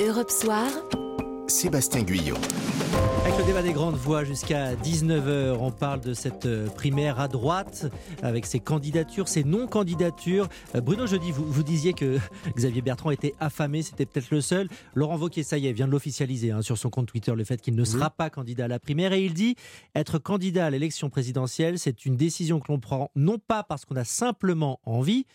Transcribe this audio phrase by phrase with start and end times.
[0.00, 0.70] Europe Soir.
[1.48, 2.36] Sébastien Guyot.
[3.24, 7.26] Avec le débat des grandes voix jusqu'à 19h, on parle de cette euh, primaire à
[7.26, 7.86] droite,
[8.22, 10.48] avec ses candidatures, ses non-candidatures.
[10.76, 12.18] Euh, Bruno Jeudi, vous, vous disiez que
[12.56, 14.68] Xavier Bertrand était affamé, c'était peut-être le seul.
[14.94, 17.60] Laurent Wauquiez, ça y est, vient de l'officialiser hein, sur son compte Twitter, le fait
[17.60, 19.12] qu'il ne sera pas candidat à la primaire.
[19.12, 19.56] Et il dit,
[19.96, 23.96] être candidat à l'élection présidentielle, c'est une décision que l'on prend non pas parce qu'on
[23.96, 25.26] a simplement envie,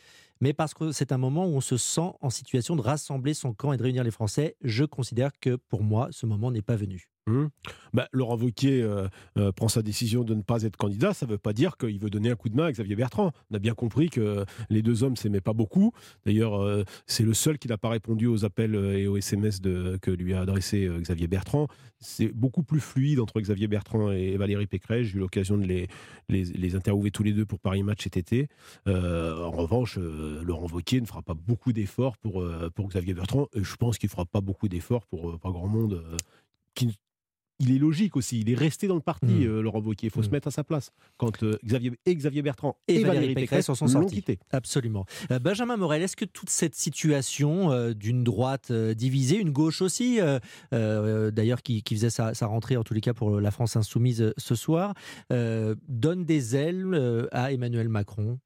[0.41, 3.53] mais parce que c'est un moment où on se sent en situation de rassembler son
[3.53, 4.55] camp et de réunir les Français.
[4.61, 7.12] Je considère que pour moi, ce moment n'est pas venu.
[7.25, 7.49] Hum.
[7.93, 11.31] Bah, Laurent Wauquiez euh, euh, prend sa décision de ne pas être candidat, ça ne
[11.31, 13.31] veut pas dire qu'il veut donner un coup de main à Xavier Bertrand.
[13.49, 15.93] On a bien compris que les deux hommes s'aimaient pas beaucoup.
[16.25, 19.61] D'ailleurs, euh, c'est le seul qui n'a pas répondu aux appels et aux SMS
[20.01, 21.67] que lui a adressé Xavier Bertrand.
[21.99, 25.07] C'est beaucoup plus fluide entre Xavier Bertrand et Valérie Pécresse.
[25.07, 25.87] J'ai eu l'occasion de les,
[26.27, 28.47] les, les, interviewer tous les deux pour Paris Match cet été.
[28.85, 32.43] en revanche, Laurent Wauquiez ne fera pas beaucoup d'efforts pour,
[32.75, 33.47] pour Xavier Bertrand.
[33.53, 36.03] Et je pense qu'il ne fera pas beaucoup d'efforts pour pas grand monde
[36.73, 36.97] qui
[37.59, 38.41] il est logique aussi.
[38.41, 39.43] Il est resté dans le parti, mmh.
[39.43, 40.07] euh, Laurent Wauquiez.
[40.07, 40.23] Il faut mmh.
[40.23, 40.91] se mettre à sa place.
[41.17, 44.23] Quand euh, Xavier, et Xavier Bertrand et, et Valérie, Pécresse, sont sortis.
[44.51, 45.05] Absolument.
[45.31, 50.19] Euh, Benjamin Morel, est-ce que toute cette situation d'une droite divisée, une gauche aussi,
[50.71, 54.33] d'ailleurs qui, qui, faisait sa, sa, rentrée en tous les cas pour la France insoumise
[54.37, 54.93] ce soir,
[55.29, 58.39] donne des ailes à Emmanuel Macron?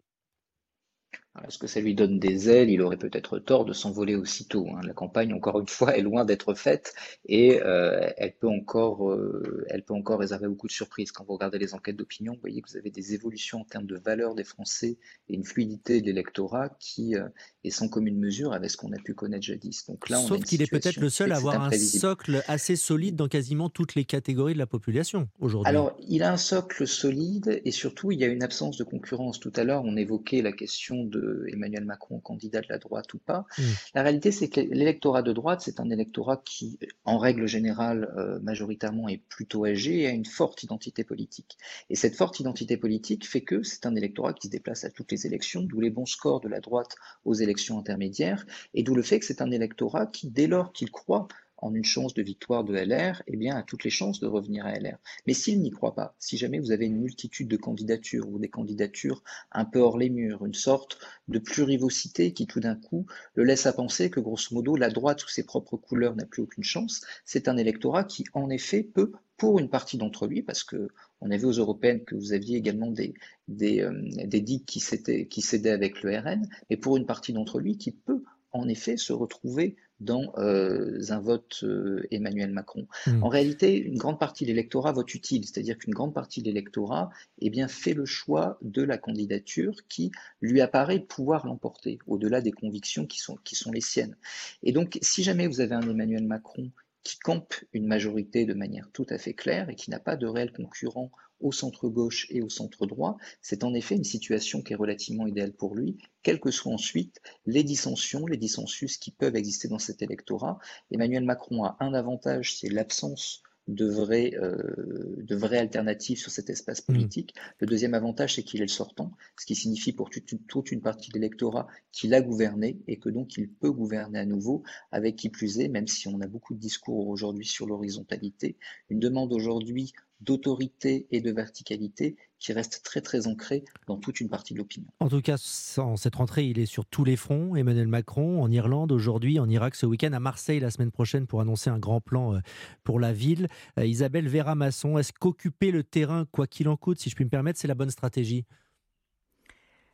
[1.47, 4.67] Est-ce que ça lui donne des ailes Il aurait peut-être tort de s'envoler aussitôt.
[4.69, 4.81] Hein.
[4.83, 6.93] La campagne, encore une fois, est loin d'être faite
[7.25, 11.11] et euh, elle, peut encore, euh, elle peut encore réserver beaucoup de surprises.
[11.11, 13.85] Quand vous regardez les enquêtes d'opinion, vous voyez que vous avez des évolutions en termes
[13.85, 14.97] de valeur des Français
[15.29, 17.27] et une fluidité de l'électorat qui euh,
[17.63, 19.85] est sans commune mesure avec ce qu'on a pu connaître jadis.
[19.87, 23.27] Donc là, Sauf qu'il est peut-être le seul à avoir un socle assez solide dans
[23.27, 25.69] quasiment toutes les catégories de la population aujourd'hui.
[25.69, 29.39] Alors, il a un socle solide et surtout, il y a une absence de concurrence.
[29.39, 33.19] Tout à l'heure, on évoquait la question de Emmanuel Macron candidat de la droite ou
[33.19, 33.45] pas.
[33.57, 33.63] Mm.
[33.95, 38.39] La réalité, c'est que l'électorat de droite, c'est un électorat qui, en règle générale, euh,
[38.39, 41.57] majoritairement est plutôt âgé et a une forte identité politique.
[41.89, 45.11] Et cette forte identité politique fait que c'est un électorat qui se déplace à toutes
[45.11, 49.01] les élections, d'où les bons scores de la droite aux élections intermédiaires, et d'où le
[49.01, 52.63] fait que c'est un électorat qui, dès lors qu'il croit en une chance de victoire
[52.63, 54.97] de LR, eh bien, a toutes les chances de revenir à LR.
[55.25, 58.49] Mais s'il n'y croit pas, si jamais vous avez une multitude de candidatures ou des
[58.49, 63.43] candidatures un peu hors les murs, une sorte de plurivocité qui tout d'un coup le
[63.43, 66.63] laisse à penser que grosso modo la droite sous ses propres couleurs n'a plus aucune
[66.63, 70.89] chance, c'est un électorat qui en effet peut pour une partie d'entre lui, parce que
[71.21, 73.13] on vu aux européennes que vous aviez également des,
[73.47, 73.93] des, euh,
[74.25, 74.83] des digues qui,
[75.29, 78.97] qui cédaient avec le RN, mais pour une partie d'entre lui qui peut en effet
[78.97, 82.87] se retrouver dans euh, un vote euh, Emmanuel Macron.
[83.05, 83.23] Hmm.
[83.23, 87.09] En réalité, une grande partie de l'électorat vote utile, c'est-à-dire qu'une grande partie de l'électorat
[87.39, 92.51] eh bien, fait le choix de la candidature qui lui apparaît pouvoir l'emporter, au-delà des
[92.51, 94.15] convictions qui sont, qui sont les siennes.
[94.63, 96.71] Et donc, si jamais vous avez un Emmanuel Macron
[97.07, 100.27] qui campe une majorité de manière tout à fait claire et qui n'a pas de
[100.27, 101.09] réel concurrent
[101.39, 105.25] au centre gauche et au centre droit, c'est en effet une situation qui est relativement
[105.25, 109.79] idéale pour lui, quelles que soient ensuite les dissensions, les dissensus qui peuvent exister dans
[109.79, 110.59] cet électorat.
[110.91, 116.49] Emmanuel Macron a un avantage, c'est l'absence de vraies, euh, de vraies alternatives sur cet
[116.49, 116.93] espace mmh.
[116.93, 117.35] politique.
[117.59, 120.71] Le deuxième avantage, c'est qu'il est le sortant, ce qui signifie pour toute une, toute
[120.71, 124.63] une partie de l'électorat qu'il a gouverné et que donc il peut gouverner à nouveau,
[124.91, 128.57] avec qui plus est, même si on a beaucoup de discours aujourd'hui sur l'horizontalité,
[128.89, 134.29] une demande aujourd'hui d'autorité et de verticalité qui reste très très ancré dans toute une
[134.29, 134.87] partie de l'opinion.
[134.99, 135.37] En tout cas,
[135.77, 137.55] en cette rentrée, il est sur tous les fronts.
[137.55, 141.41] Emmanuel Macron en Irlande aujourd'hui, en Irak ce week-end, à Marseille la semaine prochaine pour
[141.41, 142.39] annoncer un grand plan euh,
[142.83, 143.47] pour la ville.
[143.79, 147.29] Euh, Isabelle Vera-Masson, est-ce qu'occuper le terrain, quoi qu'il en coûte, si je puis me
[147.29, 148.45] permettre, c'est la bonne stratégie?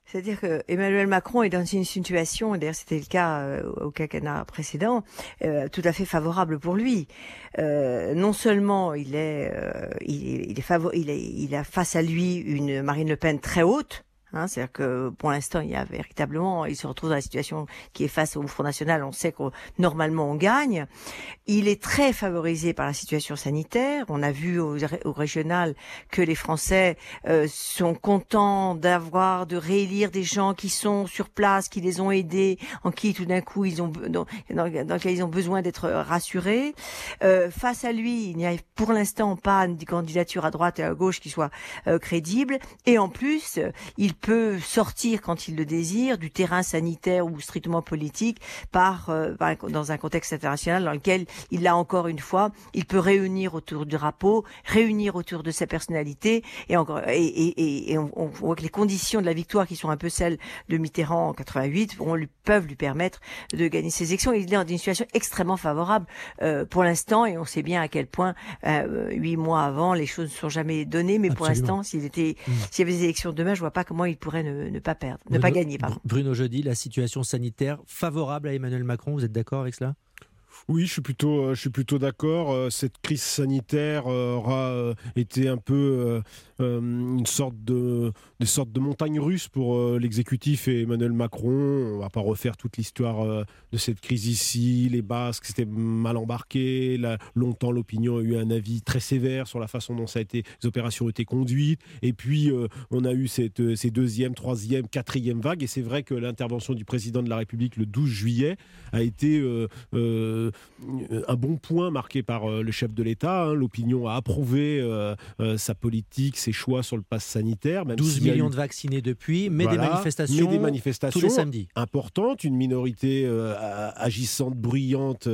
[0.06, 4.46] C'est-à-dire que Emmanuel Macron est dans une situation, d'ailleurs c'était le cas euh, au quinquennat
[4.46, 5.04] précédent,
[5.44, 7.08] euh, tout à fait favorable pour lui.
[7.58, 9.52] Euh, non seulement il est,
[10.02, 14.04] il, est il, il a face à lui une Marine Le Pen très haute,
[14.34, 17.68] Hein, C'est-à-dire que pour l'instant, il y a véritablement, il se retrouve dans la situation
[17.94, 19.04] qui est face au Front National.
[19.04, 19.44] On sait que
[19.78, 20.88] normalement on gagne.
[21.46, 24.06] Il est très favorisé par la situation sanitaire.
[24.10, 25.76] On a vu au, au régional
[26.10, 26.98] que les Français
[27.28, 32.12] euh, sont contents d'avoir, de réélire des gens qui sont sur place, qui les ont
[32.12, 35.90] aidés, en qui tout d'un coup ils ont, dans, dans, lesquels ils ont besoin d'être
[35.90, 36.74] rassurés.
[37.24, 40.84] Euh, face à lui, il n'y a pour l'instant pas une candidature à droite et
[40.84, 41.52] à gauche qui soit
[41.88, 42.58] euh, crédible.
[42.86, 43.60] Et en plus,
[43.98, 48.40] il peut sortir quand il le désire du terrain sanitaire ou strictement politique
[48.72, 49.34] par, euh,
[49.70, 53.86] dans un contexte international dans lequel il l'a encore une fois, il peut réunir autour
[53.86, 58.70] du drapeau, réunir autour de sa personnalité et encore et, et, on, voit que les
[58.70, 60.38] conditions de la victoire qui sont un peu celles
[60.70, 63.20] de Mitterrand en 88 on lui, peuvent lui permettre
[63.52, 64.32] de gagner ses élections.
[64.32, 66.06] Il est dans une situation extrêmement favorable
[66.42, 68.36] euh, pour l'instant et on sait bien à quel point
[68.66, 71.20] euh, huit mois avant les choses ne sont jamais données.
[71.20, 72.52] Mais pour l'instant, s'il était, mm.
[72.72, 75.24] s'il y avait des élections demain, je vois pas comment il pourrait ne, pas perdre,
[75.30, 75.78] ne pas gagner.
[75.78, 75.98] Pardon.
[76.06, 79.96] Bruno Jeudi, la situation sanitaire favorable à Emmanuel Macron, vous êtes d'accord avec cela?
[80.68, 82.52] Oui, je suis plutôt, euh, je suis plutôt d'accord.
[82.52, 86.22] Euh, cette crise sanitaire euh, aura été un peu
[86.60, 91.96] une sorte de, des sortes de montagne russe pour l'exécutif et Emmanuel Macron.
[91.96, 94.88] On va pas refaire toute l'histoire de cette crise ici.
[94.90, 97.00] Les Basques, c'était mal embarqué.
[97.36, 100.44] longtemps, l'opinion a eu un avis très sévère sur la façon dont ça a été,
[100.62, 101.82] les opérations ont été conduites.
[102.02, 102.52] Et puis,
[102.92, 105.64] on a eu cette, ces deuxième, troisième, quatrième vagues.
[105.64, 108.58] Et c'est vrai que l'intervention du président de la République le 12 juillet
[108.94, 109.44] a été
[111.28, 113.44] un bon point marqué par euh, le chef de l'État.
[113.44, 113.54] Hein.
[113.54, 115.16] L'opinion a approuvé euh,
[115.58, 117.86] sa politique, ses choix sur le pass sanitaire.
[117.86, 121.68] 12 millions de vaccinés depuis, mais, des manifestations des manifestations tous les samedis.
[121.76, 123.28] Importantes, une minorité
[123.96, 125.28] agissante, bruyante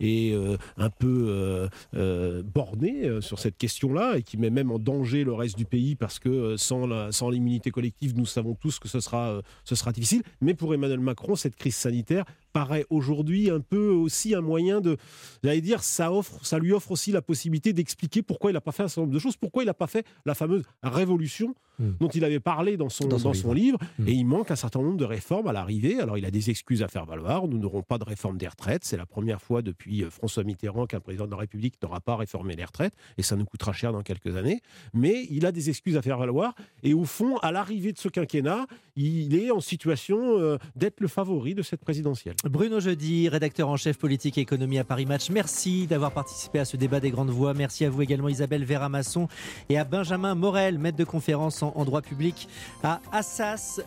[0.00, 0.34] et
[0.76, 5.64] un peu bornée sur cette question-là et qui met même en danger le reste du
[5.64, 9.92] pays parce que sans, sans l'immunité collective, nous savons tous que ce sera, ce sera
[9.92, 10.22] difficile.
[10.40, 14.96] Mais pour Emmanuel Macron, cette crise sanitaire paraît aujourd'hui un peu aussi un moyen de,
[15.42, 18.72] j'allais dire, ça offre, ça lui offre aussi la possibilité d'expliquer pourquoi il n'a pas
[18.72, 21.92] fait un certain nombre de choses, pourquoi il n'a pas fait la fameuse révolution hmm.
[22.00, 23.78] dont il avait parlé dans son, dans son, livre.
[23.98, 24.08] Hmm.
[24.08, 26.00] Et il manque un certain nombre de réformes à l'arrivée.
[26.00, 27.48] Alors il a des excuses à faire valoir.
[27.48, 28.84] Nous n'aurons pas de réforme des retraites.
[28.84, 32.16] C'est la première fois depuis euh, François Mitterrand qu'un président de la République n'aura pas
[32.16, 32.94] réformé les retraites.
[33.18, 34.60] Et ça nous coûtera cher dans quelques années.
[34.94, 36.54] Mais il a des excuses à faire valoir.
[36.82, 38.66] Et au fond, à l'arrivée de ce quinquennat,
[38.96, 42.36] il est en situation euh, d'être le favori de cette présidentielle.
[42.44, 45.30] Bruno Jeudi, rédacteur en chef politique et économie à Paris Match.
[45.30, 47.54] Merci d'avoir participé à ce débat des grandes voix.
[47.54, 49.28] Merci à vous également Isabelle Vera-Masson
[49.68, 52.48] et à Benjamin Morel, maître de conférence en, droit public
[52.82, 53.80] à Assas.